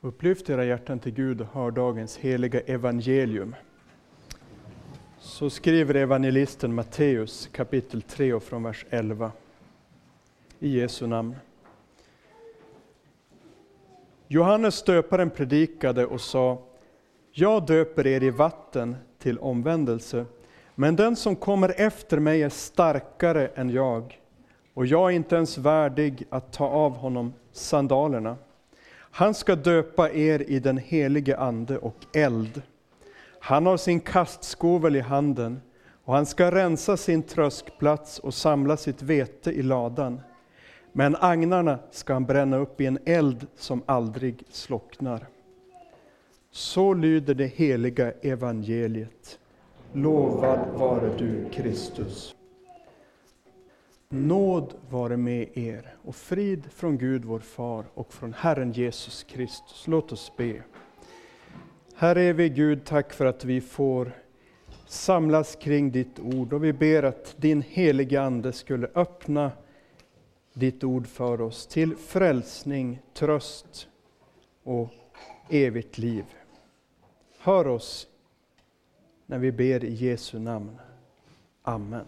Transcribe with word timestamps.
Upplyft 0.00 0.50
era 0.50 0.64
hjärtan 0.64 0.98
till 0.98 1.12
Gud 1.12 1.40
och 1.40 1.46
hör 1.52 1.70
dagens 1.70 2.16
heliga 2.16 2.60
evangelium. 2.60 3.54
Så 5.18 5.50
skriver 5.50 5.94
evangelisten 5.94 6.74
Matteus 6.74 7.48
kapitel 7.52 8.02
3 8.02 8.32
och 8.32 8.42
från 8.42 8.62
vers 8.62 8.86
11. 8.90 9.32
I 10.58 10.80
Jesu 10.80 11.06
namn. 11.06 11.36
Johannes 14.28 14.82
döparen 14.82 15.30
predikade 15.30 16.06
och 16.06 16.20
sa, 16.20 16.58
Jag 17.32 17.66
döper 17.66 18.06
er 18.06 18.22
i 18.22 18.30
vatten 18.30 18.96
till 19.18 19.38
omvändelse, 19.38 20.24
men 20.74 20.96
den 20.96 21.16
som 21.16 21.36
kommer 21.36 21.80
efter 21.80 22.18
mig 22.18 22.42
är 22.42 22.48
starkare 22.48 23.48
än 23.48 23.70
jag, 23.70 24.20
och 24.74 24.86
jag 24.86 25.10
är 25.10 25.16
inte 25.16 25.36
ens 25.36 25.58
värdig 25.58 26.24
att 26.30 26.52
ta 26.52 26.68
av 26.68 26.96
honom 26.96 27.32
sandalerna. 27.52 28.36
Han 29.10 29.34
ska 29.34 29.56
döpa 29.56 30.10
er 30.10 30.50
i 30.50 30.58
den 30.58 30.78
helige 30.78 31.36
Ande 31.36 31.78
och 31.78 31.96
eld. 32.14 32.62
Han 33.40 33.66
har 33.66 33.76
sin 33.76 34.00
kastskovel 34.00 34.96
i 34.96 35.00
handen, 35.00 35.60
och 36.04 36.14
han 36.14 36.26
ska 36.26 36.50
rensa 36.50 36.96
sin 36.96 37.22
tröskplats 37.22 38.18
och 38.18 38.34
samla 38.34 38.76
sitt 38.76 39.02
vete 39.02 39.50
i 39.50 39.62
ladan. 39.62 40.20
Men 40.92 41.16
agnarna 41.20 41.78
ska 41.90 42.12
han 42.12 42.24
bränna 42.24 42.56
upp 42.56 42.80
i 42.80 42.86
en 42.86 42.98
eld 43.04 43.46
som 43.56 43.82
aldrig 43.86 44.42
slocknar. 44.50 45.26
Så 46.50 46.94
lyder 46.94 47.34
det 47.34 47.46
heliga 47.46 48.12
evangeliet. 48.12 49.38
Lovad 49.92 50.58
vare 50.74 51.10
du, 51.18 51.48
Kristus. 51.52 52.34
Nåd 54.10 54.74
vare 54.90 55.16
med 55.16 55.58
er 55.58 55.96
och 56.04 56.16
frid 56.16 56.72
från 56.72 56.98
Gud 56.98 57.24
vår 57.24 57.38
Far 57.38 57.84
och 57.94 58.12
från 58.12 58.32
Herren 58.32 58.72
Jesus 58.72 59.22
Kristus. 59.22 59.86
Låt 59.86 60.12
oss 60.12 60.32
be. 60.36 60.62
Herre 61.94 62.22
evige 62.22 62.48
Gud, 62.48 62.84
tack 62.84 63.12
för 63.12 63.26
att 63.26 63.44
vi 63.44 63.60
får 63.60 64.12
samlas 64.86 65.56
kring 65.56 65.92
ditt 65.92 66.18
ord 66.18 66.52
och 66.52 66.64
vi 66.64 66.72
ber 66.72 67.02
att 67.02 67.34
din 67.36 67.62
heliga 67.62 68.22
Ande 68.22 68.52
skulle 68.52 68.88
öppna 68.94 69.52
ditt 70.52 70.84
ord 70.84 71.06
för 71.06 71.40
oss 71.40 71.66
till 71.66 71.96
frälsning, 71.96 73.02
tröst 73.14 73.88
och 74.62 74.88
evigt 75.48 75.98
liv. 75.98 76.24
Hör 77.38 77.66
oss 77.66 78.08
när 79.26 79.38
vi 79.38 79.52
ber 79.52 79.84
i 79.84 79.94
Jesu 79.94 80.38
namn. 80.38 80.78
Amen. 81.62 82.06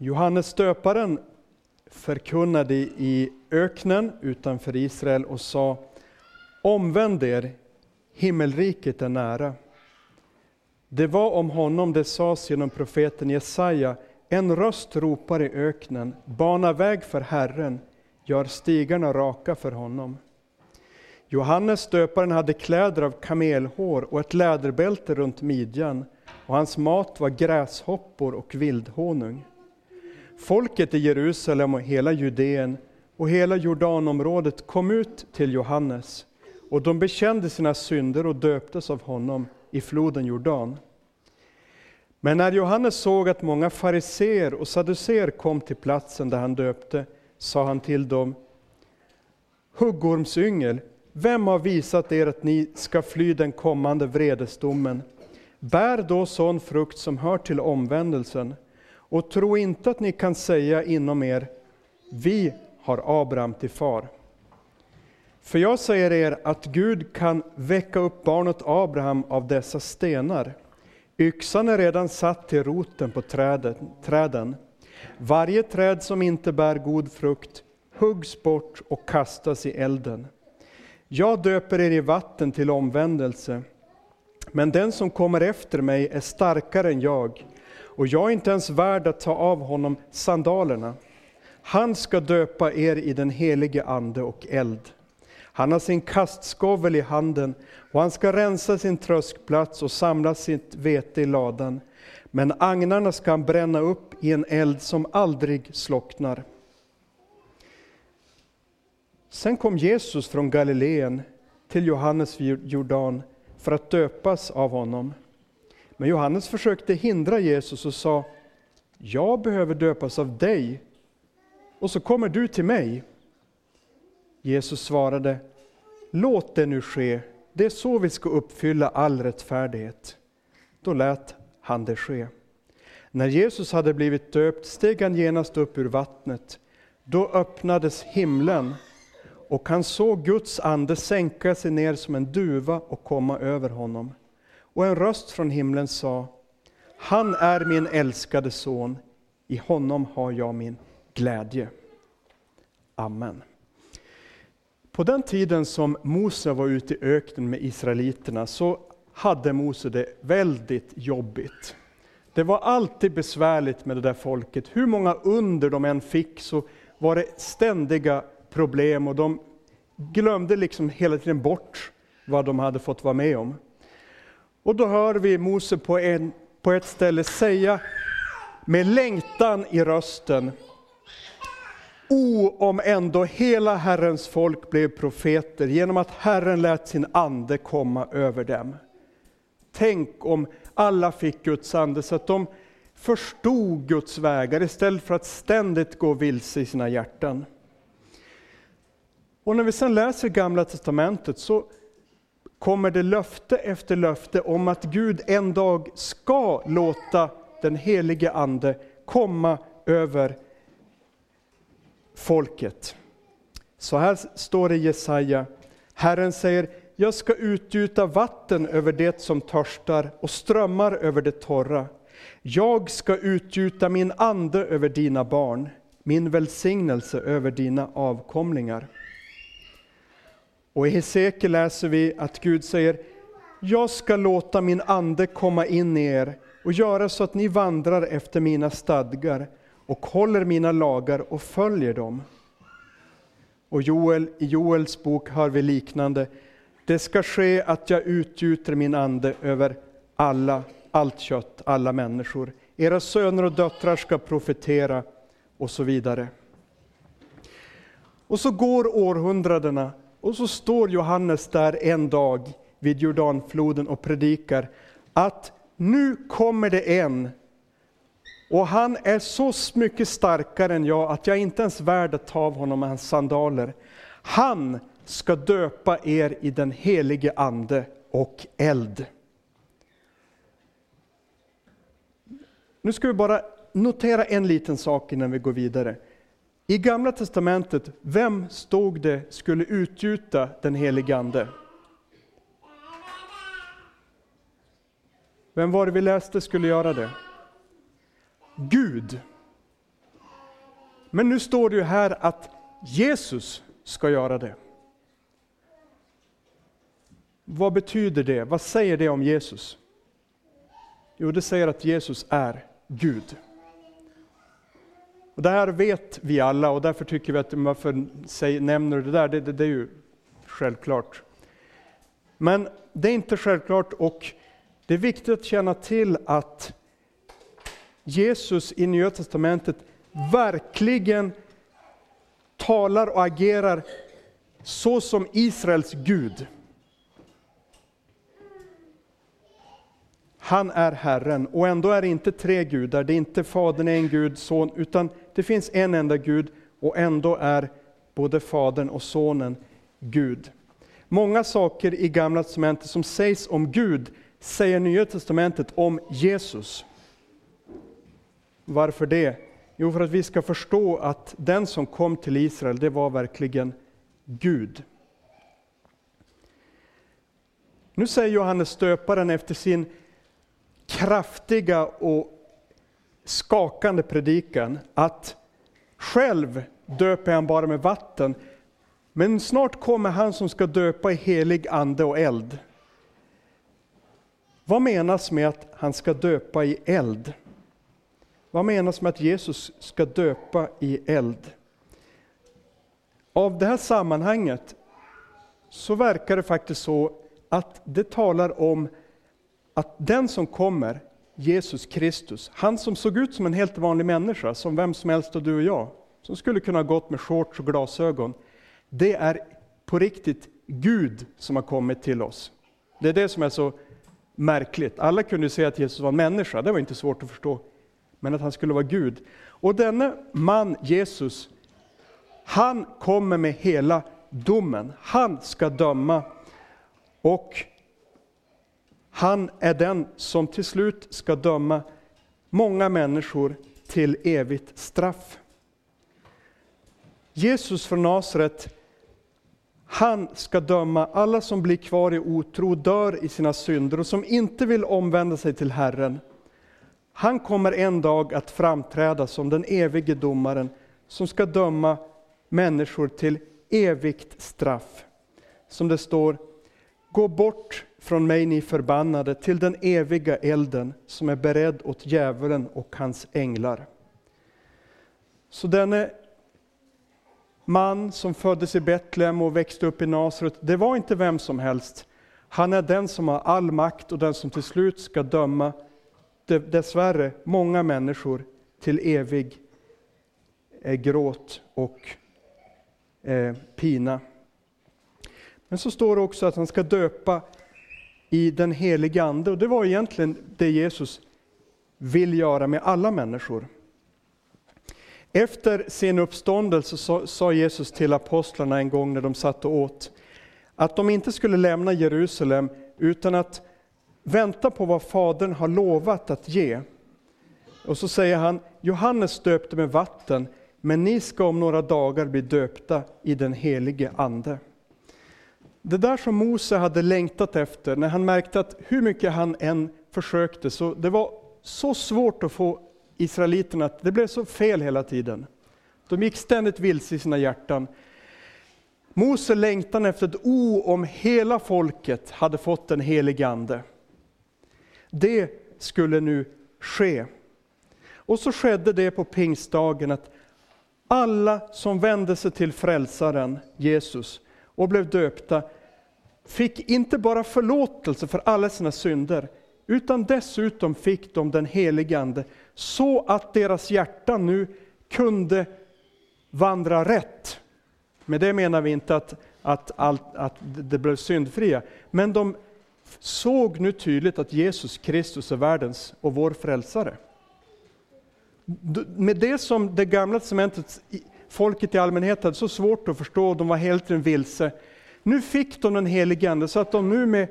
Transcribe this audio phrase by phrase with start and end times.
[0.00, 1.18] Johannes döparen
[1.90, 5.76] förkunnade i öknen utanför Israel och sa
[6.62, 7.50] Omvänd er,
[8.14, 9.54] himmelriket är nära.
[10.88, 13.96] Det var om honom det sades genom profeten Jesaja
[14.28, 17.80] en röst ropar i öknen, bana väg för Herren,
[18.24, 20.16] gör stigarna raka för honom.
[21.28, 26.04] Johannes döparen hade kläder av kamelhår och ett läderbälte runt midjan,
[26.46, 29.44] och hans mat var gräshoppor och vildhonung.
[30.38, 32.78] Folket i Jerusalem och hela Judeen
[33.16, 36.26] och hela Jordanområdet kom ut till Johannes,
[36.70, 40.76] och de bekände sina synder och döptes av honom i floden Jordan.
[42.20, 47.06] Men när Johannes såg att många fariseer och saduceer kom till platsen där han döpte,
[47.38, 48.34] sa han till dem,
[49.74, 50.80] Huggormsyngel,
[51.12, 55.02] vem har visat er att ni ska fly den kommande vredesdomen?
[55.60, 58.54] Bär då sån frukt som hör till omvändelsen,
[59.08, 61.46] och tro inte att ni kan säga inom er,
[62.12, 64.08] vi har Abraham till far.
[65.42, 70.54] För jag säger er att Gud kan väcka upp barnet Abraham av dessa stenar.
[71.18, 74.56] Yxan är redan satt till roten på träden, träden.
[75.18, 77.62] Varje träd som inte bär god frukt
[77.96, 80.26] huggs bort och kastas i elden.
[81.08, 83.62] Jag döper er i vatten till omvändelse,
[84.52, 87.44] men den som kommer efter mig är starkare än jag,
[87.98, 90.94] och jag är inte ens värd att ta av honom sandalerna.
[91.62, 94.80] Han ska döpa er i den helige Ande och eld.
[95.40, 97.54] Han har sin kastskovel i handen
[97.92, 101.80] och han ska rensa sin tröskplats och samla sitt vete i ladan.
[102.30, 106.44] Men agnarna ska han bränna upp i en eld som aldrig slocknar.
[109.30, 111.22] Sen kom Jesus från Galileen
[111.68, 113.22] till Johannes vid Jordan
[113.58, 115.14] för att döpas av honom.
[116.00, 118.24] Men Johannes försökte hindra Jesus och sa,
[118.98, 120.82] jag behöver döpas av dig,
[121.78, 123.02] och så kommer du till mig.
[124.42, 125.38] Jesus svarade,
[126.10, 127.20] låt det nu ske,
[127.52, 130.16] det är så vi ska uppfylla all rättfärdighet.
[130.80, 132.26] Då lät han det ske.
[133.10, 136.58] När Jesus hade blivit döpt steg han genast upp ur vattnet.
[137.04, 138.74] Då öppnades himlen
[139.48, 144.14] och han såg Guds ande sänka sig ner som en duva och komma över honom.
[144.78, 146.28] Och en röst från himlen sa,
[146.98, 148.98] han är min älskade son,
[149.48, 150.76] i honom har jag min
[151.14, 151.68] glädje.
[152.94, 153.42] Amen.
[154.92, 158.78] På den tiden som Mose var ute i öknen med israeliterna så
[159.12, 161.76] hade Mose det väldigt jobbigt.
[162.32, 164.64] Det var alltid besvärligt med det där folket.
[164.72, 166.62] Hur många under de än fick så
[166.98, 169.40] var det ständiga problem och de
[169.96, 171.92] glömde liksom hela tiden bort
[172.26, 173.54] vad de hade fått vara med om.
[174.62, 176.32] Och då hör vi Mose på, en,
[176.62, 177.80] på ett ställe säga
[178.66, 180.52] med längtan i rösten,
[182.10, 188.06] O, om ändå hela Herrens folk blev profeter genom att Herren lät sin ande komma
[188.12, 188.76] över dem.
[189.72, 192.46] Tänk om alla fick Guds ande så att de
[192.94, 197.44] förstod Guds vägar istället för att ständigt gå vilse i sina hjärtan.
[199.44, 201.64] Och när vi sedan läser Gamla Testamentet så
[202.58, 207.30] kommer det löfte efter löfte om att Gud en dag ska låta
[207.62, 210.36] den helige Ande komma över
[212.14, 212.96] folket.
[213.78, 215.46] Så här står det i Jesaja.
[215.94, 221.86] Herren säger, jag ska utgjuta vatten över det som törstar och strömmar över det torra.
[222.42, 225.68] Jag ska utgjuta min ande över dina barn,
[226.02, 228.88] min välsignelse över dina avkomlingar.
[230.78, 232.98] Och i Hesekiel läser vi att Gud säger,
[233.60, 238.02] jag ska låta min ande komma in i er och göra så att ni vandrar
[238.02, 239.48] efter mina stadgar
[239.86, 242.22] och håller mina lagar och följer dem.
[243.68, 246.26] Och Joel, i Joels bok hör vi liknande.
[246.84, 249.76] Det ska ske att jag utgjuter min ande över
[250.16, 252.52] alla, allt kött, alla människor.
[252.76, 255.02] Era söner och döttrar ska profetera
[255.56, 256.28] och så vidare.
[258.26, 264.68] Och så går århundradena och så står Johannes där en dag vid Jordanfloden och predikar
[265.12, 267.30] att nu kommer det en
[268.50, 272.26] och han är så mycket starkare än jag att jag inte ens är värd att
[272.26, 273.74] ta av honom hans sandaler.
[274.22, 279.06] Han ska döpa er i den helige ande och eld.
[282.82, 283.40] Nu ska vi bara
[283.72, 285.96] notera en liten sak innan vi går vidare.
[286.70, 291.48] I Gamla Testamentet, vem stod det skulle utgjuta den helige Ande?
[295.54, 297.10] Vem var det vi läste skulle göra det?
[298.56, 299.20] Gud.
[301.10, 302.50] Men nu står det ju här att
[302.86, 304.54] Jesus ska göra det.
[307.44, 308.44] Vad betyder det?
[308.44, 309.78] Vad säger det om Jesus?
[311.16, 313.36] Jo, det säger att Jesus är Gud.
[315.38, 319.02] Och det här vet vi alla och därför tycker vi att varför säger, nämner du
[319.02, 319.88] det där, det, det, det är ju
[320.46, 321.22] självklart.
[322.38, 324.32] Men det är inte självklart och
[324.86, 326.72] det är viktigt att känna till att
[328.04, 329.76] Jesus i Nya Testamentet
[330.32, 331.32] verkligen
[332.56, 333.82] talar och agerar
[334.62, 336.46] så som Israels Gud.
[340.48, 344.08] Han är Herren och ändå är det inte tre gudar, det är inte Fadern en
[344.08, 345.08] Gud, Son, utan
[345.38, 347.70] det finns en enda Gud och ändå är
[348.14, 349.56] både Fadern och Sonen
[350.00, 350.52] Gud.
[351.08, 356.84] Många saker i Gamla Testamentet som sägs om Gud säger Nya Testamentet om Jesus.
[358.64, 359.36] Varför det?
[359.76, 363.72] Jo, för att vi ska förstå att den som kom till Israel, det var verkligen
[364.24, 364.82] Gud.
[367.94, 369.86] Nu säger Johannes stöparen efter sin
[370.86, 372.37] kraftiga och
[373.28, 375.36] skakande predikan att
[375.96, 378.34] själv döper han bara med vatten,
[379.12, 382.58] men snart kommer han som ska döpa i helig ande och eld.
[384.64, 387.32] Vad menas med att han ska döpa i eld?
[388.50, 391.52] Vad menas med att Jesus ska döpa i eld?
[393.32, 394.74] Av det här sammanhanget
[395.70, 397.12] så verkar det faktiskt så
[397.48, 398.88] att det talar om
[399.74, 401.00] att den som kommer,
[401.40, 405.36] Jesus Kristus, han som såg ut som en helt vanlig människa, som vem som helst
[405.36, 405.88] av du och jag,
[406.22, 408.34] som skulle kunna ha gått med shorts och glasögon,
[408.88, 409.40] det är
[409.86, 412.52] på riktigt Gud som har kommit till oss.
[413.00, 413.72] Det är det som är så
[414.34, 414.98] märkligt.
[414.98, 417.60] Alla kunde se att Jesus var en människa, det var inte svårt att förstå.
[418.20, 419.18] Men att han skulle vara Gud.
[419.46, 421.48] Och denne man, Jesus,
[422.44, 424.92] han kommer med hela domen.
[425.00, 426.22] Han ska döma.
[427.22, 427.64] Och
[429.18, 431.82] han är den som till slut ska döma
[432.50, 433.56] många människor
[433.86, 435.38] till evigt straff.
[437.32, 438.76] Jesus från Nasaret,
[439.86, 444.24] han ska döma alla som blir kvar i otro, dör i sina synder och som
[444.24, 446.20] inte vill omvända sig till Herren.
[447.12, 450.68] Han kommer en dag att framträda som den evige domaren
[451.08, 451.96] som ska döma
[452.48, 453.38] människor till
[453.70, 455.04] evigt straff.
[455.68, 456.38] Som det står,
[457.12, 462.68] gå bort från mig ni förbannade till den eviga elden som är beredd åt djävulen
[462.72, 463.86] och hans änglar.
[465.50, 466.10] Så denne
[467.64, 471.58] man som föddes i Betlehem och växte upp i Nasaret, det var inte vem som
[471.58, 472.08] helst.
[472.48, 475.72] Han är den som har all makt och den som till slut ska döma
[476.46, 478.44] dessvärre många människor
[478.80, 479.58] till evig
[480.82, 482.00] eh, gråt och
[483.22, 484.20] eh, pina.
[485.68, 487.42] Men så står det också att han ska döpa
[488.28, 491.20] i den helige Ande, och det var egentligen det Jesus
[491.98, 493.66] vill göra med alla människor.
[495.32, 500.10] Efter sin uppståndelse sa Jesus till apostlarna en gång när de satt och åt,
[500.76, 502.68] att de inte skulle lämna Jerusalem
[502.98, 503.62] utan att
[504.22, 506.80] vänta på vad Fadern har lovat att ge.
[507.86, 510.48] Och så säger han, Johannes döpte med vatten,
[510.80, 514.58] men ni ska om några dagar bli döpta i den helige Ande.
[515.90, 519.90] Det där som Mose hade längtat efter, när han märkte att hur mycket han än
[520.10, 522.80] försökte, så det var så svårt att få
[523.16, 525.46] israeliterna att, det blev så fel hela tiden.
[526.08, 527.86] De gick ständigt vilse i sina hjärtan.
[529.14, 533.80] Mose längtan efter ett o om hela folket hade fått en helig Ande.
[535.10, 536.44] Det skulle nu
[536.80, 537.24] ske.
[538.14, 540.30] Och så skedde det på pingstdagen att
[541.08, 545.62] alla som vände sig till frälsaren Jesus och blev döpta
[546.48, 549.48] fick inte bara förlåtelse för alla sina synder,
[549.86, 554.66] utan dessutom fick de den helige Ande, så att deras hjärtan nu
[555.10, 555.66] kunde
[556.50, 557.60] vandra rätt.
[558.24, 562.56] Med det menar vi inte att, att, allt, att det blev syndfria, men de
[563.18, 567.16] såg nu tydligt att Jesus Kristus är världens och vår frälsare.
[569.16, 571.00] Med det som det gamla testamentet,
[571.48, 574.72] folket i allmänhet hade så svårt att förstå, de var helt vilse.
[575.28, 577.48] Nu fick de den helige Ande så att de nu med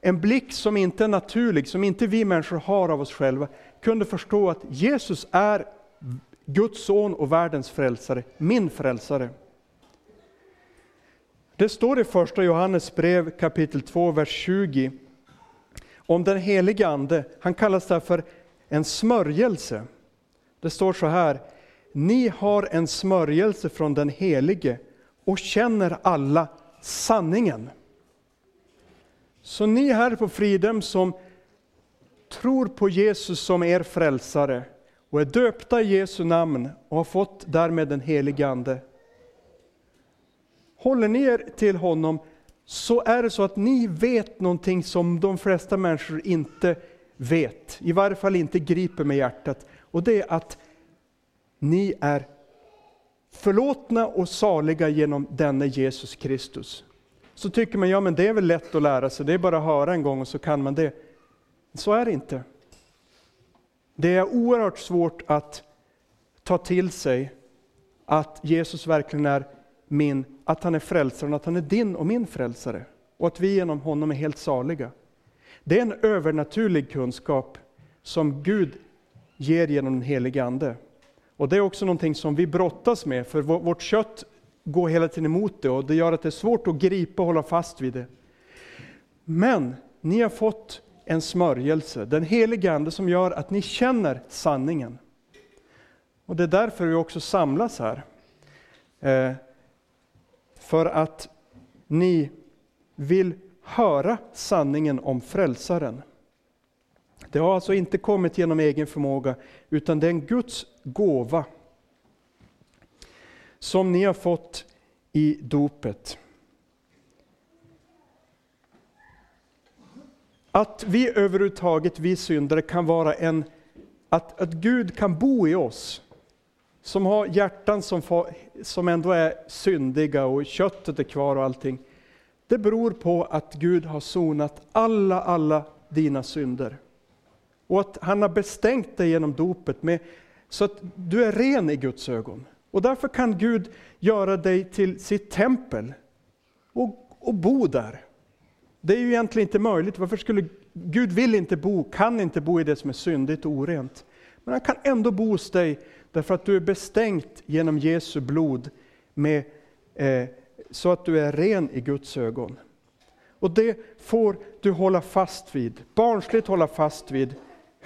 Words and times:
en 0.00 0.20
blick 0.20 0.52
som 0.52 0.76
inte 0.76 1.04
är 1.04 1.08
naturlig, 1.08 1.68
som 1.68 1.84
inte 1.84 2.06
vi 2.06 2.24
människor 2.24 2.56
har 2.56 2.88
av 2.88 3.00
oss 3.00 3.12
själva, 3.12 3.48
kunde 3.80 4.04
förstå 4.04 4.50
att 4.50 4.62
Jesus 4.68 5.26
är 5.30 5.64
Guds 6.46 6.84
son 6.84 7.14
och 7.14 7.32
världens 7.32 7.70
frälsare, 7.70 8.22
min 8.36 8.70
frälsare. 8.70 9.28
Det 11.56 11.68
står 11.68 12.00
i 12.00 12.04
första 12.04 12.42
Johannes 12.42 12.94
brev 12.94 13.30
kapitel 13.30 13.82
2, 13.82 14.10
vers 14.10 14.28
20 14.28 14.92
om 15.96 16.24
den 16.24 16.38
helige 16.38 16.88
Ande. 16.88 17.24
Han 17.40 17.54
kallas 17.54 17.86
därför 17.86 18.22
en 18.68 18.84
smörjelse. 18.84 19.82
Det 20.60 20.70
står 20.70 20.92
så 20.92 21.06
här, 21.06 21.40
ni 21.92 22.28
har 22.28 22.68
en 22.70 22.86
smörjelse 22.86 23.68
från 23.68 23.94
den 23.94 24.08
helige 24.08 24.78
och 25.24 25.38
känner 25.38 25.96
alla 26.02 26.48
sanningen. 26.84 27.70
Så 29.42 29.66
ni 29.66 29.92
här 29.92 30.16
på 30.16 30.28
Fridhem 30.28 30.82
som 30.82 31.12
tror 32.32 32.66
på 32.66 32.88
Jesus 32.88 33.40
som 33.40 33.62
er 33.62 33.82
frälsare 33.82 34.62
och 35.10 35.20
är 35.20 35.24
döpta 35.24 35.82
i 35.82 35.86
Jesu 35.86 36.24
namn 36.24 36.68
och 36.88 36.96
har 36.96 37.04
fått 37.04 37.44
därmed 37.46 37.88
den 37.88 38.00
helige 38.00 38.48
Ande. 38.48 38.78
Håller 40.78 41.08
ni 41.08 41.22
er 41.22 41.50
till 41.56 41.76
honom 41.76 42.18
så 42.64 43.02
är 43.06 43.22
det 43.22 43.30
så 43.30 43.42
att 43.42 43.56
ni 43.56 43.86
vet 43.86 44.40
någonting 44.40 44.82
som 44.82 45.20
de 45.20 45.38
flesta 45.38 45.76
människor 45.76 46.26
inte 46.26 46.76
vet, 47.16 47.78
i 47.80 47.92
varje 47.92 48.16
fall 48.16 48.36
inte 48.36 48.58
griper 48.58 49.04
med 49.04 49.16
hjärtat. 49.16 49.66
Och 49.80 50.02
det 50.02 50.20
är 50.20 50.32
att 50.32 50.58
ni 51.58 51.94
är 52.00 52.26
förlåtna 53.34 54.06
och 54.06 54.28
saliga 54.28 54.88
genom 54.88 55.26
denne 55.30 55.66
Jesus 55.66 56.16
Kristus. 56.16 56.84
Så 57.34 57.50
tycker 57.50 57.78
man, 57.78 57.88
ja 57.88 58.00
men 58.00 58.14
det 58.14 58.26
är 58.26 58.32
väl 58.32 58.46
lätt 58.46 58.74
att 58.74 58.82
lära 58.82 59.10
sig, 59.10 59.26
det 59.26 59.32
är 59.32 59.38
bara 59.38 59.58
att 59.58 59.64
höra 59.64 59.94
en 59.94 60.02
gång 60.02 60.20
och 60.20 60.28
så 60.28 60.38
kan 60.38 60.62
man 60.62 60.74
det. 60.74 60.92
Så 61.74 61.92
är 61.92 62.04
det 62.04 62.12
inte. 62.12 62.42
Det 63.96 64.14
är 64.14 64.34
oerhört 64.34 64.78
svårt 64.78 65.22
att 65.26 65.62
ta 66.42 66.58
till 66.58 66.90
sig 66.90 67.32
att 68.06 68.40
Jesus 68.42 68.86
verkligen 68.86 69.26
är 69.26 69.46
min, 69.88 70.24
att 70.44 70.64
han 70.64 70.74
är 70.74 70.78
frälsaren, 70.78 71.34
att 71.34 71.44
han 71.44 71.56
är 71.56 71.60
din 71.60 71.96
och 71.96 72.06
min 72.06 72.26
frälsare. 72.26 72.84
Och 73.16 73.26
att 73.26 73.40
vi 73.40 73.54
genom 73.54 73.80
honom 73.80 74.10
är 74.10 74.14
helt 74.14 74.38
saliga. 74.38 74.90
Det 75.64 75.78
är 75.78 75.82
en 75.82 75.94
övernaturlig 76.02 76.90
kunskap 76.90 77.58
som 78.02 78.42
Gud 78.42 78.74
ger 79.36 79.68
genom 79.68 79.92
den 79.92 80.02
helige 80.02 80.44
Ande. 80.44 80.76
Och 81.36 81.48
det 81.48 81.56
är 81.56 81.60
också 81.60 81.84
någonting 81.84 82.14
som 82.14 82.34
vi 82.34 82.46
brottas 82.46 83.06
med, 83.06 83.26
för 83.26 83.42
vårt 83.42 83.82
kött 83.82 84.24
går 84.64 84.88
hela 84.88 85.08
tiden 85.08 85.26
emot 85.26 85.62
det 85.62 85.68
och 85.68 85.84
det 85.84 85.94
gör 85.94 86.12
att 86.12 86.22
det 86.22 86.28
är 86.28 86.30
svårt 86.30 86.66
att 86.66 86.74
gripa 86.74 87.22
och 87.22 87.26
hålla 87.26 87.42
fast 87.42 87.80
vid 87.80 87.92
det. 87.92 88.06
Men 89.24 89.74
ni 90.00 90.20
har 90.20 90.28
fått 90.28 90.82
en 91.04 91.20
smörjelse, 91.20 92.04
den 92.04 92.22
helige 92.22 92.72
Ande 92.72 92.90
som 92.90 93.08
gör 93.08 93.30
att 93.30 93.50
ni 93.50 93.62
känner 93.62 94.22
sanningen. 94.28 94.98
Och 96.26 96.36
det 96.36 96.42
är 96.42 96.48
därför 96.48 96.86
vi 96.86 96.94
också 96.94 97.20
samlas 97.20 97.78
här. 97.78 98.04
Eh, 99.00 99.32
för 100.58 100.86
att 100.86 101.28
ni 101.86 102.30
vill 102.96 103.34
höra 103.62 104.18
sanningen 104.32 104.98
om 104.98 105.20
frälsaren. 105.20 106.02
Det 107.30 107.38
har 107.38 107.54
alltså 107.54 107.74
inte 107.74 107.98
kommit 107.98 108.38
genom 108.38 108.60
egen 108.60 108.86
förmåga, 108.86 109.34
utan 109.70 110.00
det 110.00 110.06
är 110.06 110.10
en 110.10 110.26
Guds 110.26 110.66
gåva 110.84 111.44
som 113.58 113.92
ni 113.92 114.04
har 114.04 114.14
fått 114.14 114.64
i 115.12 115.38
dopet. 115.40 116.18
Att 120.50 120.84
vi 120.88 121.08
överhuvudtaget, 121.08 121.98
vi 121.98 122.16
syndare, 122.16 122.62
kan 122.62 122.86
vara 122.86 123.14
en, 123.14 123.44
att, 124.08 124.40
att 124.40 124.52
Gud 124.52 124.96
kan 124.96 125.18
bo 125.18 125.48
i 125.48 125.54
oss, 125.54 126.02
som 126.82 127.06
har 127.06 127.26
hjärtan 127.26 127.82
som, 127.82 128.02
som 128.62 128.88
ändå 128.88 129.12
är 129.12 129.34
syndiga 129.48 130.24
och 130.24 130.46
köttet 130.46 130.98
är 130.98 131.04
kvar 131.04 131.36
och 131.36 131.44
allting. 131.44 131.78
Det 132.46 132.58
beror 132.58 132.90
på 132.90 133.24
att 133.24 133.54
Gud 133.54 133.84
har 133.84 134.00
sonat 134.00 134.62
alla, 134.72 135.20
alla 135.22 135.64
dina 135.88 136.22
synder. 136.22 136.76
Och 137.66 137.80
att 137.80 137.98
han 138.02 138.22
har 138.22 138.28
bestängt 138.28 138.96
dig 138.96 139.08
genom 139.10 139.32
dopet 139.32 139.82
med, 139.82 139.98
så 140.48 140.64
att 140.64 140.82
du 140.94 141.24
är 141.24 141.32
ren 141.32 141.70
i 141.70 141.76
Guds 141.76 142.08
ögon. 142.08 142.46
Och 142.70 142.82
därför 142.82 143.08
kan 143.08 143.38
Gud 143.38 143.70
göra 143.98 144.36
dig 144.36 144.70
till 144.70 145.00
sitt 145.00 145.30
tempel 145.30 145.94
och, 146.72 147.16
och 147.18 147.34
bo 147.34 147.66
där. 147.66 148.00
Det 148.80 148.94
är 148.94 148.98
ju 148.98 149.08
egentligen 149.08 149.48
inte 149.48 149.58
möjligt. 149.58 149.98
Varför 149.98 150.16
skulle 150.16 150.48
Gud 150.72 151.12
vill 151.12 151.34
inte 151.34 151.56
bo, 151.56 151.84
kan 151.84 152.20
inte 152.20 152.40
bo 152.40 152.60
i 152.60 152.64
det 152.64 152.76
som 152.76 152.90
är 152.90 152.94
syndigt 152.94 153.46
och 153.46 153.52
orent. 153.52 154.04
Men 154.44 154.52
han 154.52 154.60
kan 154.60 154.76
ändå 154.84 155.10
bo 155.10 155.30
hos 155.30 155.50
dig 155.50 155.80
därför 156.12 156.34
att 156.34 156.44
du 156.44 156.56
är 156.56 156.60
bestänkt 156.60 157.42
genom 157.46 157.78
Jesu 157.78 158.20
blod 158.20 158.70
med, 159.14 159.44
eh, 159.94 160.24
så 160.70 160.92
att 160.92 161.04
du 161.04 161.20
är 161.20 161.32
ren 161.32 161.70
i 161.70 161.80
Guds 161.80 162.16
ögon. 162.16 162.58
Och 163.38 163.50
det 163.50 163.78
får 163.98 164.36
du 164.60 164.70
hålla 164.70 165.00
fast 165.00 165.54
vid, 165.54 165.82
barnsligt 165.94 166.46
hålla 166.46 166.66
fast 166.66 167.10
vid, 167.10 167.34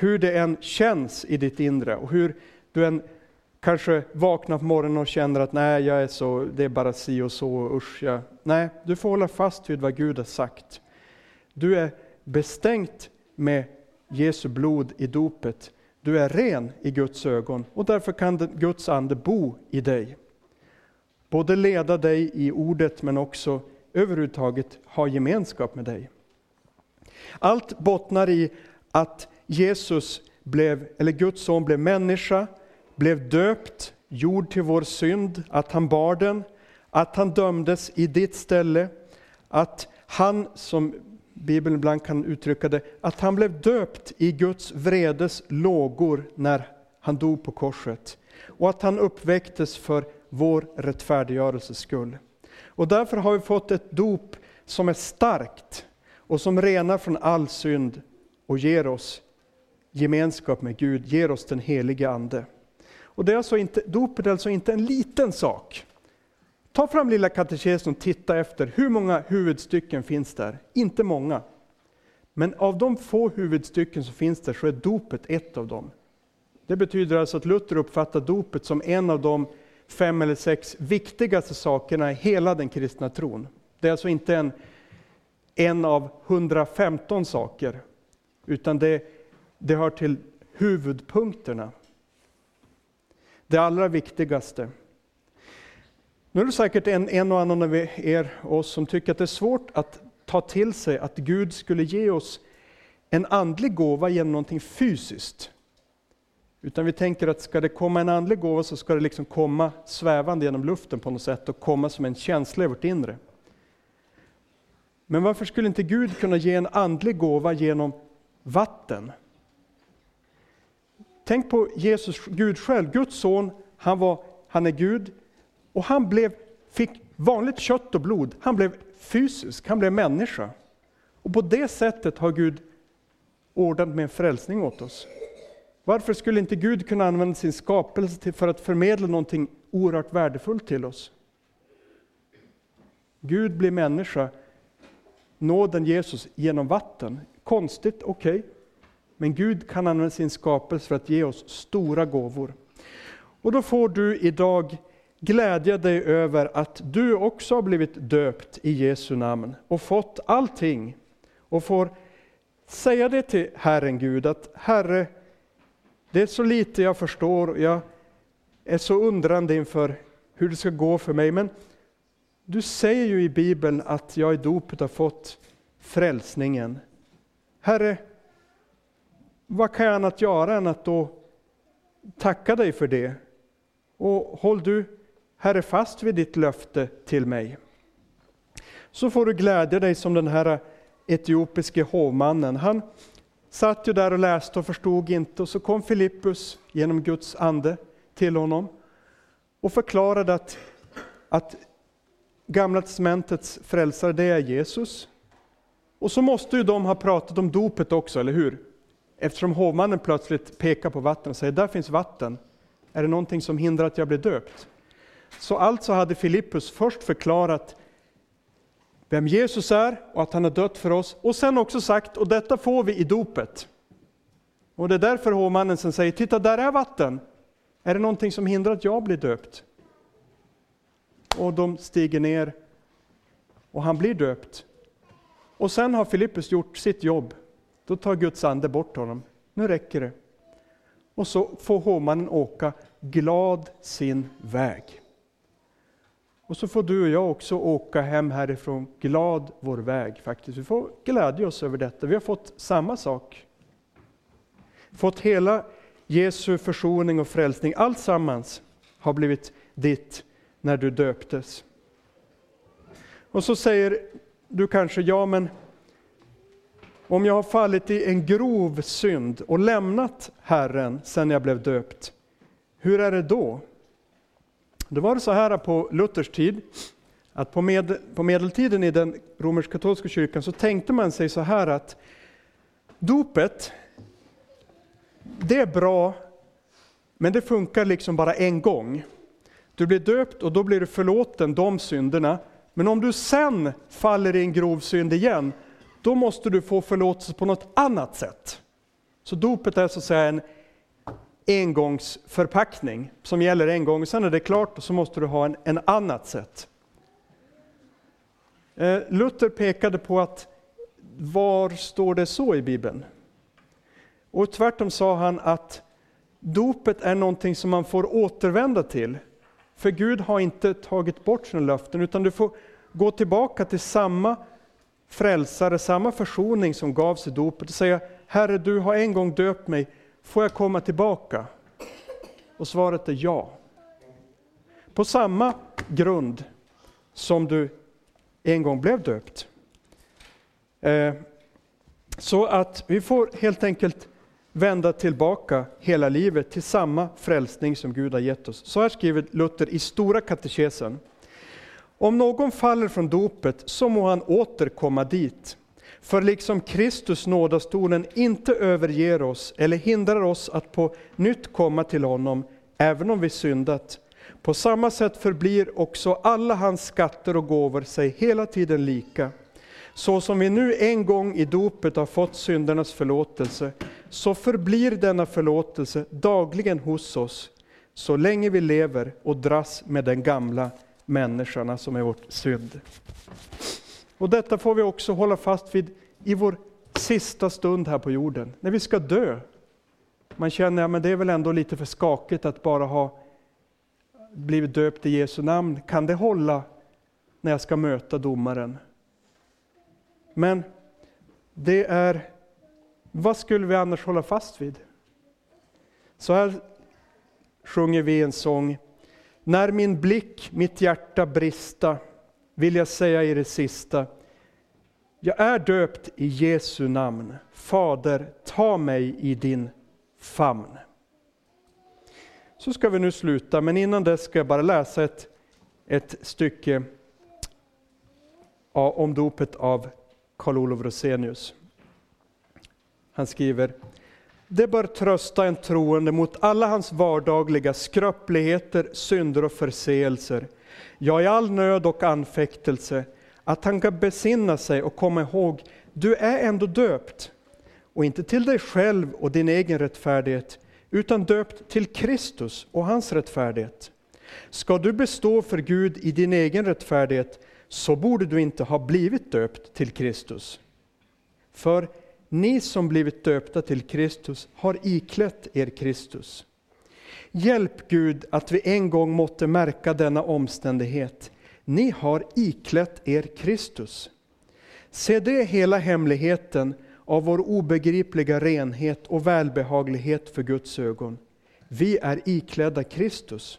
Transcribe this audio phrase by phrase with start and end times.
[0.01, 2.37] hur det än känns i ditt inre och hur
[2.73, 3.03] du än
[3.61, 7.23] kanske vaknar på morgonen och känner att nej, jag är så, det är bara si
[7.23, 8.03] och så, usch.
[8.03, 8.21] Ja.
[8.43, 10.81] Nej, du får hålla fast vid vad Gud har sagt.
[11.55, 11.91] Du är
[12.25, 13.65] bestänkt med
[14.09, 15.71] Jesu blod i dopet.
[16.01, 20.17] Du är ren i Guds ögon och därför kan Guds ande bo i dig.
[21.31, 23.61] Både leda dig i ordet men också
[23.93, 26.11] överhuvudtaget ha gemenskap med dig.
[27.39, 28.51] Allt bottnar i
[28.91, 32.47] att Jesus blev, eller Guds son blev människa,
[32.97, 36.45] blev döpt, gjord till vår synd, att han bar den,
[36.91, 38.89] att han dömdes i ditt ställe,
[39.49, 40.95] att han, som
[41.35, 46.69] Bibeln ibland kan uttrycka det, att han blev döpt i Guds vredes lågor när
[47.01, 48.19] han dog på korset.
[48.47, 52.19] Och att han uppväcktes för vår rättfärdiggörelses skull.
[52.67, 55.87] Och därför har vi fått ett dop som är starkt
[56.17, 58.03] och som renar från all synd
[58.47, 59.23] och ger oss
[59.91, 62.45] gemenskap med Gud, ger oss den helige Ande.
[63.03, 65.85] Och det är alltså inte, dopet är alltså inte en liten sak.
[66.73, 70.59] Ta fram lilla katekesen och titta efter, hur många huvudstycken finns där?
[70.73, 71.43] Inte många.
[72.35, 75.91] Men av de få huvudstycken som finns där så är dopet ett av dem.
[76.67, 79.47] Det betyder alltså att Luther uppfattar dopet som en av de
[79.89, 83.49] fem eller sex viktigaste sakerna i hela den kristna tron.
[83.81, 84.53] Det är alltså inte en,
[85.55, 87.81] en av 115 saker,
[88.47, 89.03] utan det,
[89.59, 90.17] det hör till
[90.53, 91.73] huvudpunkterna.
[93.47, 94.69] Det allra viktigaste.
[96.33, 99.25] Nu är det säkert en, en och annan av er oss som tycker att det
[99.25, 102.41] är svårt att ta till sig att Gud skulle ge oss
[103.11, 105.51] en andlig gåva genom någonting fysiskt.
[106.61, 109.73] Utan vi tänker att ska det komma en andlig gåva så ska det liksom komma
[109.87, 113.17] svävande genom luften på något sätt och komma som en känsla i vårt inre.
[115.07, 117.93] Men varför skulle inte Gud kunna ge en andlig gåva genom
[118.43, 119.13] vatten?
[121.29, 125.13] Tänk på Jesus, Gud själv, Guds son, han, var, han är Gud
[125.73, 126.33] och han blev,
[126.71, 128.35] fick vanligt kött och blod.
[128.41, 130.51] Han blev fysisk, han blev människa.
[131.23, 132.63] Och på det sättet har Gud
[133.55, 135.07] ordnat med en frälsning åt oss.
[135.85, 140.85] Varför skulle inte Gud kunna använda sin skapelse för att förmedla någonting oerhört värdefullt till
[140.85, 141.13] oss?
[143.21, 144.29] Gud blir människa,
[145.39, 147.21] nåden Jesus genom vatten.
[147.45, 148.39] Konstigt, okej.
[148.39, 148.58] Okay.
[149.21, 152.55] Men Gud kan använda sin skapelse för att ge oss stora gåvor.
[153.43, 154.77] Och då får du idag
[155.21, 160.97] glädja dig över att du också har blivit döpt i Jesu namn och fått allting.
[161.39, 161.91] Och får
[162.67, 165.07] säga det till Herren Gud att Herre,
[166.11, 167.81] det är så lite jag förstår och jag
[168.65, 169.95] är så undrande inför
[170.35, 171.33] hur det ska gå för mig.
[171.33, 171.49] Men
[172.45, 175.39] du säger ju i Bibeln att jag i dopet har fått
[175.81, 176.79] frälsningen.
[177.61, 177.97] Herre,
[179.51, 181.09] vad kan jag annat göra än att då
[182.19, 183.13] tacka dig för det?
[183.97, 184.99] Och håll du,
[185.37, 187.59] Herre, fast vid ditt löfte till mig.
[188.91, 190.59] Så får du glädja dig som den här
[191.07, 192.57] etiopiske hovmannen.
[192.57, 192.83] Han
[193.51, 197.77] satt ju där och läste och förstod inte och så kom Filippus genom Guds ande
[198.15, 198.69] till honom
[199.61, 200.59] och förklarade att,
[201.29, 201.57] att
[202.47, 205.09] Gamla testamentets frälsare, det är Jesus.
[205.99, 208.68] Och så måste ju de ha pratat om dopet också, eller hur?
[209.19, 212.39] Eftersom hovmannen plötsligt pekar på vatten och säger, där finns vatten.
[212.93, 214.69] Är det någonting som hindrar att jag blir döpt?
[215.39, 217.77] Så alltså hade Filippus först förklarat
[219.09, 221.17] vem Jesus är och att han har dött för oss.
[221.21, 223.69] Och sen också sagt, och detta får vi i dopet.
[224.75, 227.21] Och det är därför hovmannen sen säger, titta där är vatten.
[227.83, 229.65] Är det någonting som hindrar att jag blir döpt?
[231.39, 232.53] Och de stiger ner
[233.71, 234.65] och han blir döpt.
[235.57, 237.35] Och sen har Filippus gjort sitt jobb.
[237.89, 239.23] Då tar Guds ande bort honom.
[239.55, 240.11] Nu räcker det.
[241.15, 245.01] Och så får hovmannen åka glad sin väg.
[246.47, 250.59] Och så får du och jag också åka hem härifrån glad vår väg faktiskt.
[250.59, 252.07] Vi får glädja oss över detta.
[252.07, 253.47] Vi har fått samma sak.
[254.93, 255.65] Fått hela
[256.07, 257.75] Jesu försoning och frälsning.
[257.77, 258.63] Allt sammans
[258.99, 260.25] har blivit ditt
[260.61, 261.65] när du döptes.
[263.31, 263.99] Och så säger
[264.49, 265.49] du kanske, ja men
[267.09, 272.13] om jag har fallit i en grov synd och lämnat Herren sedan jag blev döpt,
[272.79, 273.61] hur är det då?
[274.89, 276.61] Det var det så här på Luthers tid,
[277.33, 281.67] att på, med, på medeltiden i den romersk-katolska kyrkan så tänkte man sig så här
[281.67, 281.97] att
[282.99, 283.73] dopet,
[285.23, 286.15] det är bra,
[287.19, 289.05] men det funkar liksom bara en gång.
[289.75, 292.39] Du blir döpt och då blir du förlåten de synderna.
[292.75, 295.53] Men om du sen faller i en grov synd igen,
[296.03, 298.63] då måste du få förlåtelse på något annat sätt.
[299.25, 300.41] Så dopet är så att säga en
[301.47, 305.57] engångsförpackning som gäller en gång, sen är det klart och så måste du ha en,
[305.65, 306.69] en annat sätt.
[308.77, 310.47] Eh, Luther pekade på att
[311.19, 313.05] var står det så i Bibeln?
[314.31, 315.83] Och tvärtom sa han att
[316.41, 319.19] dopet är någonting som man får återvända till.
[319.77, 322.51] För Gud har inte tagit bort sina löften, utan du får
[322.93, 324.37] gå tillbaka till samma
[325.09, 329.69] frälsare, samma försoning som gavs i dopet och säga Herre, du har en gång döpt
[329.69, 329.87] mig,
[330.23, 331.47] får jag komma tillbaka?
[332.57, 333.51] Och svaret är ja.
[334.95, 335.55] På samma
[335.89, 336.45] grund
[337.13, 337.69] som du
[338.43, 339.49] en gång blev döpt.
[340.81, 341.15] Eh,
[342.19, 344.09] så att vi får helt enkelt
[344.53, 348.63] vända tillbaka hela livet till samma frälsning som Gud har gett oss.
[348.67, 350.99] Så här skriver Luther i Stora katekesen.
[351.99, 355.57] Om någon faller från dopet så må han återkomma dit.
[356.01, 362.05] För liksom Kristus nådastolen inte överger oss eller hindrar oss att på nytt komma till
[362.05, 362.45] honom,
[362.79, 363.99] även om vi syndat.
[364.43, 369.31] På samma sätt förblir också alla hans skatter och gåvor sig hela tiden lika.
[369.95, 373.73] Så som vi nu en gång i dopet har fått syndernas förlåtelse,
[374.11, 377.51] så förblir denna förlåtelse dagligen hos oss,
[377.95, 380.71] så länge vi lever och dras med den gamla
[381.09, 382.81] människorna som är vårt synd.
[384.19, 385.91] Och detta får vi också hålla fast vid
[386.25, 386.57] i vår
[386.95, 389.41] sista stund här på jorden, när vi ska dö.
[390.37, 393.19] Man känner att ja, det är väl ändå lite för skakigt att bara ha
[394.33, 395.81] blivit döpt i Jesu namn.
[395.87, 396.63] Kan det hålla
[397.41, 398.79] när jag ska möta domaren?
[400.35, 400.63] Men
[401.55, 402.31] det är,
[403.13, 404.79] vad skulle vi annars hålla fast vid?
[406.19, 406.55] Så här
[407.65, 408.79] sjunger vi en sång.
[409.49, 411.97] När min blick, mitt hjärta brista,
[412.55, 414.07] vill jag säga i det sista.
[415.21, 417.35] Jag är döpt i Jesu namn.
[417.53, 419.71] Fader, ta mig i din
[420.19, 420.79] famn.
[422.59, 425.29] Så ska vi nu sluta, men innan dess ska jag bara läsa ett,
[425.87, 426.83] ett stycke
[428.73, 429.89] om dopet av
[430.37, 431.55] Karl Olof Rosenius.
[433.13, 433.75] Han skriver
[434.49, 440.49] det bör trösta en troende mot alla hans vardagliga skröpligheter, synder och förseelser,
[440.99, 443.05] ja, i all nöd och anfäktelse,
[443.45, 447.33] att han kan besinna sig och komma ihåg, du är ändå döpt,
[447.95, 450.59] och inte till dig själv och din egen rättfärdighet,
[450.91, 453.91] utan döpt till Kristus och hans rättfärdighet.
[454.51, 459.33] Ska du bestå för Gud i din egen rättfärdighet, så borde du inte ha blivit
[459.33, 460.61] döpt till Kristus.
[461.53, 461.89] För
[462.29, 466.47] ni som blivit döpta till Kristus har iklätt er Kristus.
[467.33, 471.31] Hjälp Gud att vi en gång måtte märka denna omständighet.
[471.65, 474.11] Ni har iklätt er Kristus.
[474.91, 481.19] Se det hela hemligheten av vår obegripliga renhet och välbehaglighet för Guds ögon.
[481.69, 483.59] Vi är iklädda Kristus.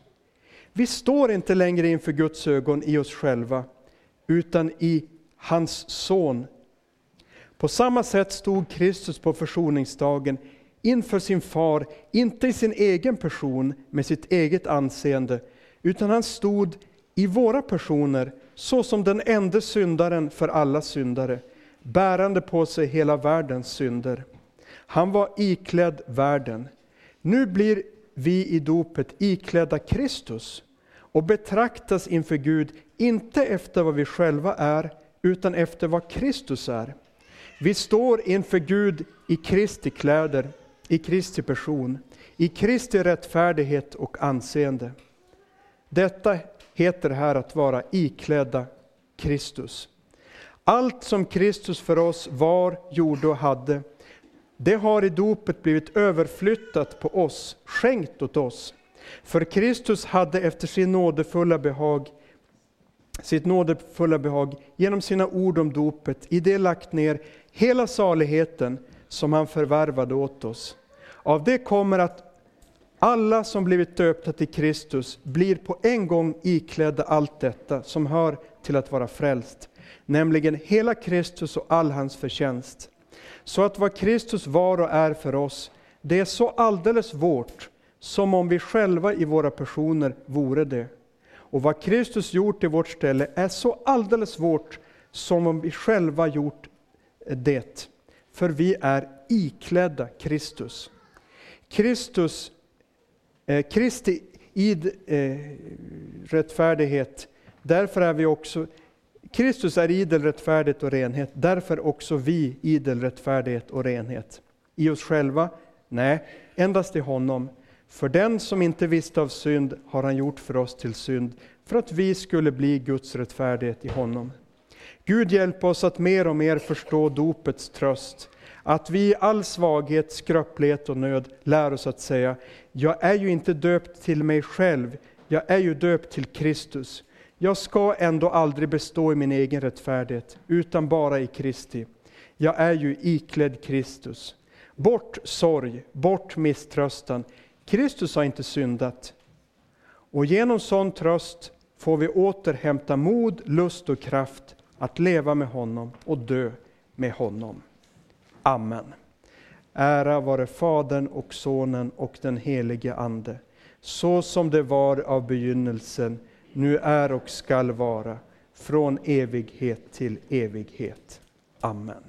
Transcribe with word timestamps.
Vi 0.74 0.88
står 0.88 1.32
inte 1.32 1.56
längre 1.56 1.88
inför 1.88 2.12
Guds 2.12 2.48
ögon 2.48 2.84
i 2.86 2.98
oss 2.98 3.14
själva, 3.14 3.64
utan 4.28 4.72
i 4.80 5.06
hans 5.38 5.90
son. 5.90 6.48
På 7.60 7.68
samma 7.68 8.04
sätt 8.04 8.32
stod 8.32 8.70
Kristus 8.70 9.20
på 9.20 9.34
försoningsdagen 9.34 10.38
inför 10.82 11.20
sin 11.20 11.42
far, 11.42 11.86
inte 12.12 12.48
i 12.48 12.54
sin 12.54 12.74
egen 12.74 13.18
person 13.18 13.74
med 13.90 14.06
sitt 14.06 14.32
eget 14.32 14.68
anseende, 14.68 15.42
utan 15.82 16.10
han 16.10 16.24
stod 16.24 16.76
i 17.16 17.28
våra 17.28 17.62
personer 17.62 18.32
såsom 18.56 19.04
den 19.04 19.22
enda 19.26 19.62
syndaren 19.62 20.30
för 20.30 20.48
alla 20.48 20.82
syndare, 20.82 21.40
bärande 21.84 22.42
på 22.42 22.66
sig 22.66 22.86
hela 22.86 23.18
världens 23.18 23.68
synder. 23.68 24.24
Han 24.70 25.12
var 25.12 25.30
iklädd 25.38 26.02
världen. 26.06 26.68
Nu 27.22 27.46
blir 27.46 27.84
vi 28.14 28.46
i 28.46 28.60
dopet 28.60 29.16
iklädda 29.18 29.80
Kristus 29.80 30.64
och 30.92 31.24
betraktas 31.24 32.08
inför 32.08 32.36
Gud 32.36 32.72
inte 32.98 33.44
efter 33.46 33.84
vad 33.84 33.96
vi 33.96 34.06
själva 34.06 34.56
är, 34.56 34.94
utan 35.22 35.56
efter 35.56 35.88
vad 35.88 36.10
Kristus 36.10 36.70
är. 36.70 36.96
Vi 37.62 37.74
står 37.74 38.22
inför 38.22 38.60
Gud 38.60 39.06
i 39.28 39.36
Kristi 39.36 39.90
kläder, 39.90 40.48
i 40.88 40.98
Kristi 40.98 41.42
person, 41.42 42.00
i 42.38 42.48
Kristi 42.48 43.04
rättfärdighet 43.04 43.96
och 43.96 44.24
anseende. 44.24 44.92
Detta 45.90 46.38
heter 46.74 47.10
här 47.10 47.36
att 47.36 47.56
vara 47.56 47.84
iklädda 47.92 48.66
Kristus. 49.18 49.90
Allt 50.64 51.04
som 51.04 51.26
Kristus 51.26 51.80
för 51.80 51.98
oss 51.98 52.30
var, 52.32 52.80
gjorde 52.92 53.28
och 53.28 53.38
hade, 53.38 53.82
det 54.58 54.76
har 54.76 55.06
i 55.06 55.10
dopet 55.10 55.64
blivit 55.64 55.98
överflyttat 55.98 57.00
på 57.00 57.24
oss, 57.24 57.58
skänkt 57.66 58.22
åt 58.22 58.38
oss. 58.38 58.74
För 59.24 59.44
Kristus 59.44 60.06
hade 60.06 60.42
efter 60.42 60.68
sin 60.68 60.92
nådefulla 60.92 61.58
behag, 61.58 62.10
sitt 63.24 63.46
nådefulla 63.46 64.20
behag 64.20 64.56
genom 64.76 65.02
sina 65.02 65.28
ord 65.28 65.58
om 65.58 65.74
dopet 65.74 66.18
i 66.30 66.40
det 66.40 66.58
lagt 66.58 66.94
ner 66.94 67.22
hela 67.52 67.88
saligheten 67.88 68.78
som 69.08 69.34
han 69.34 69.48
förvärvade 69.48 70.16
åt 70.16 70.46
oss. 70.46 70.76
Av 71.24 71.44
det 71.44 71.58
kommer 71.58 72.00
att 72.00 72.24
alla 73.00 73.44
som 73.44 73.64
blivit 73.64 73.98
döpta 73.98 74.34
till 74.34 74.48
Kristus 74.48 75.20
blir 75.24 75.56
på 75.56 75.78
en 75.84 76.08
gång 76.08 76.34
iklädda 76.42 77.04
allt 77.04 77.40
detta 77.40 77.84
som 77.84 78.06
hör 78.06 78.38
till 78.64 78.76
att 78.76 78.92
vara 78.92 79.08
frälst, 79.08 79.70
nämligen 80.06 80.60
hela 80.64 80.96
Kristus 80.96 81.58
och 81.58 81.66
all 81.68 81.92
hans 81.92 82.16
förtjänst. 82.16 82.90
Så 83.44 83.64
att 83.64 83.80
vad 83.80 83.96
Kristus 83.96 84.48
var 84.48 84.82
och 84.82 84.90
är 84.90 85.14
för 85.14 85.36
oss, 85.36 85.72
det 86.02 86.20
är 86.20 86.26
så 86.26 86.50
alldeles 86.50 87.14
vårt, 87.14 87.70
som 88.00 88.34
om 88.34 88.48
vi 88.48 88.60
själva 88.60 89.14
i 89.14 89.26
våra 89.26 89.52
personer 89.52 90.16
vore 90.26 90.66
det. 90.66 90.86
Och 91.50 91.62
vad 91.62 91.82
Kristus 91.82 92.34
gjort 92.34 92.64
i 92.64 92.68
vårt 92.68 92.88
ställe 92.88 93.28
är 93.36 93.48
så 93.48 93.80
alldeles 93.86 94.40
vårt, 94.40 94.80
som 95.12 95.48
om 95.48 95.62
vi 95.62 95.72
själva 95.72 96.28
gjort 96.28 96.70
det. 97.28 97.90
För 98.34 98.50
vi 98.50 98.76
är 98.82 99.10
iklädda 99.30 100.08
Kristus. 100.08 100.92
Kristus, 101.70 102.52
eh, 103.46 103.62
Kristi 103.62 104.22
id 104.54 104.92
eh, 105.08 105.38
rättfärdighet, 106.26 107.28
därför 107.62 108.02
är 108.02 108.14
vi 108.14 108.26
också 108.26 108.68
Kristus 109.32 109.78
är 109.78 109.92
idel 109.92 110.24
rättfärdighet 110.24 110.84
och 110.84 110.92
renhet, 110.92 111.30
därför 111.34 111.86
också 111.86 112.18
vi 112.18 112.56
idel 112.62 113.02
rättfärdighet 113.02 113.72
och 113.72 113.84
renhet. 113.84 114.42
I 114.76 114.90
oss 114.90 115.04
själva? 115.04 115.50
Nej, 115.88 116.24
endast 116.56 116.96
i 116.96 117.00
honom. 117.00 117.50
För 117.90 118.10
den 118.10 118.40
som 118.40 118.62
inte 118.62 118.88
visste 118.88 119.22
av 119.22 119.28
synd 119.28 119.80
har 119.88 120.04
han 120.04 120.18
gjort 120.18 120.40
för 120.40 120.58
oss 120.58 120.76
till 120.76 120.94
synd, 120.94 121.34
för 121.66 121.76
att 121.76 121.92
vi 121.92 122.16
skulle 122.16 122.52
bli 122.52 122.80
Guds 122.80 123.16
rättfärdighet 123.16 123.86
i 123.86 123.88
honom. 123.88 124.32
Gud 125.06 125.32
hjälp 125.32 125.64
oss 125.64 125.84
att 125.84 126.00
mer 126.00 126.28
och 126.28 126.36
mer 126.36 126.58
förstå 126.58 127.10
dopets 127.10 127.70
tröst, 127.70 128.30
att 128.64 128.90
vi 128.90 129.00
i 129.10 129.16
all 129.20 129.44
svaghet, 129.44 130.12
skröplighet 130.12 130.90
och 130.90 130.98
nöd 130.98 131.28
lär 131.44 131.74
oss 131.74 131.88
att 131.88 132.00
säga, 132.00 132.36
jag 132.72 133.04
är 133.04 133.14
ju 133.14 133.30
inte 133.30 133.54
döpt 133.54 134.02
till 134.04 134.24
mig 134.24 134.42
själv, 134.42 134.98
jag 135.28 135.44
är 135.48 135.58
ju 135.58 135.74
döpt 135.74 136.12
till 136.12 136.26
Kristus. 136.26 137.04
Jag 137.38 137.58
ska 137.58 137.96
ändå 138.00 138.30
aldrig 138.30 138.70
bestå 138.70 139.12
i 139.12 139.16
min 139.16 139.32
egen 139.32 139.62
rättfärdighet, 139.62 140.40
utan 140.48 140.90
bara 140.90 141.20
i 141.20 141.28
Kristi. 141.28 141.86
Jag 142.38 142.56
är 142.58 142.74
ju 142.74 142.96
iklädd 143.02 143.64
Kristus. 143.64 144.36
Bort 144.76 145.18
sorg, 145.24 145.84
bort 145.92 146.38
misströstan. 146.38 147.24
Kristus 147.70 148.16
har 148.16 148.24
inte 148.24 148.44
syndat. 148.44 149.14
Och 150.12 150.26
genom 150.26 150.60
sån 150.60 150.92
tröst 150.92 151.52
får 151.78 151.98
vi 151.98 152.08
återhämta 152.08 152.98
mod, 152.98 153.42
lust 153.46 153.90
och 153.90 154.00
kraft 154.00 154.56
att 154.78 155.00
leva 155.00 155.36
med 155.36 155.48
honom 155.48 155.92
och 156.06 156.18
dö 156.18 156.52
med 156.96 157.12
honom. 157.12 157.62
Amen. 158.44 158.94
Ära 159.74 160.20
vare 160.20 160.48
Fadern 160.48 161.08
och 161.08 161.34
Sonen 161.34 161.92
och 161.96 162.18
den 162.22 162.38
helige 162.38 162.96
Ande, 162.96 163.40
så 163.82 164.22
som 164.22 164.50
det 164.50 164.64
var 164.64 165.00
av 165.00 165.28
begynnelsen, 165.28 166.20
nu 166.54 166.78
är 166.78 167.12
och 167.12 167.30
skall 167.30 167.72
vara, 167.72 168.18
från 168.54 169.00
evighet 169.04 169.92
till 169.92 170.18
evighet. 170.30 171.22
Amen. 171.60 172.09